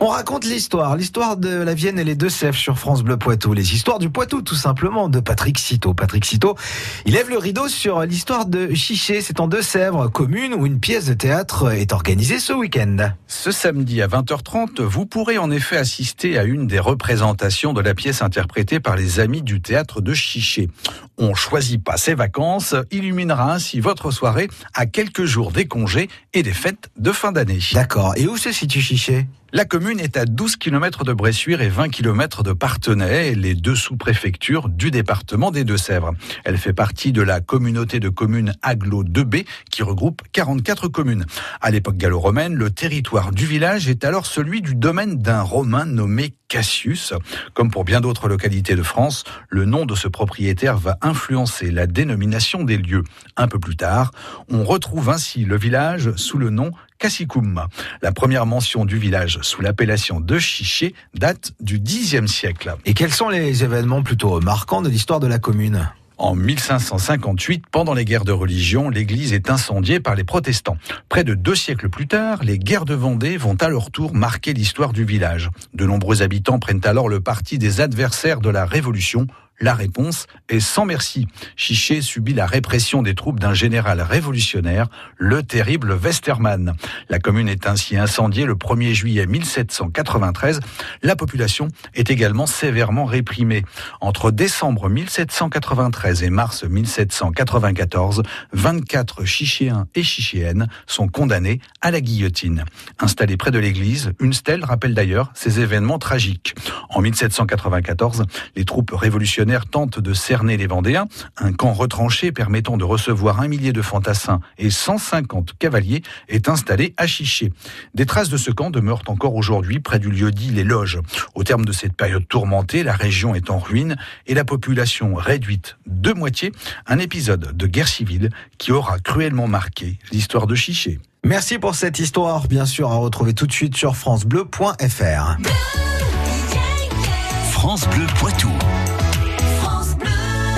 [0.00, 3.54] On raconte l'histoire, l'histoire de la Vienne et les deux Sèvres sur France Bleu Poitou,
[3.54, 5.94] les histoires du Poitou tout simplement de Patrick Citeau.
[5.94, 6.56] Patrick Citeau,
[7.06, 11.06] il lève le rideau sur l'histoire de Chiché, c'est en Deux-Sèvres, commune où une pièce
[11.06, 12.96] de théâtre est organisée ce week-end.
[13.28, 17.94] Ce samedi à 20h30, vous pourrez en effet assister à une des représentations de la
[17.94, 20.68] pièce interprétée par les amis du théâtre de Chiché.
[21.18, 26.42] On choisit pas ses vacances, illuminera ainsi votre soirée à quelques jours des congés et
[26.42, 27.60] des fêtes de fin d'année.
[27.72, 31.68] D'accord, et où se situe Chiché la commune est à 12 km de Bressuire et
[31.68, 36.10] 20 km de Partenay, les deux sous-préfectures du département des Deux-Sèvres.
[36.44, 41.24] Elle fait partie de la communauté de communes Aglo 2B qui regroupe 44 communes.
[41.60, 46.34] À l'époque gallo-romaine, le territoire du village est alors celui du domaine d'un Romain nommé
[46.48, 47.14] Cassius.
[47.52, 51.86] Comme pour bien d'autres localités de France, le nom de ce propriétaire va influencer la
[51.86, 53.04] dénomination des lieux.
[53.36, 54.10] Un peu plus tard,
[54.50, 57.66] on retrouve ainsi le village sous le nom Cassicum.
[58.02, 62.76] La première mention du village sous l'appellation de Chiché date du Xe siècle.
[62.84, 65.88] Et quels sont les événements plutôt marquants de l'histoire de la commune?
[66.18, 70.76] En 1558, pendant les guerres de religion, l'église est incendiée par les protestants.
[71.08, 74.52] Près de deux siècles plus tard, les guerres de Vendée vont à leur tour marquer
[74.52, 75.50] l'histoire du village.
[75.74, 79.26] De nombreux habitants prennent alors le parti des adversaires de la Révolution
[79.60, 81.28] la réponse est sans merci.
[81.56, 86.74] Chiché subit la répression des troupes d'un général révolutionnaire, le terrible Westermann.
[87.08, 90.60] La commune est ainsi incendiée le 1er juillet 1793.
[91.02, 93.64] La population est également sévèrement réprimée.
[94.00, 102.64] Entre décembre 1793 et mars 1794, 24 chichéens et chichéennes sont condamnés à la guillotine.
[102.98, 106.54] Installée près de l'église, une stèle rappelle d'ailleurs ces événements tragiques.
[106.94, 111.06] En 1794, les troupes révolutionnaires tente de cerner les Vendéens,
[111.36, 116.94] un camp retranché permettant de recevoir un millier de fantassins et 150 cavaliers est installé
[116.96, 117.52] à Chiché.
[117.94, 121.00] Des traces de ce camp demeurent encore aujourd'hui près du lieu dit les Loges.
[121.34, 123.96] Au terme de cette période tourmentée, la région est en ruine
[124.28, 126.52] et la population réduite de moitié,
[126.86, 131.00] un épisode de guerre civile qui aura cruellement marqué l'histoire de Chiché.
[131.24, 135.38] Merci pour cette histoire, bien sûr, à retrouver tout de suite sur francebleu.fr.
[137.84, 138.73] France Bleu Poitou.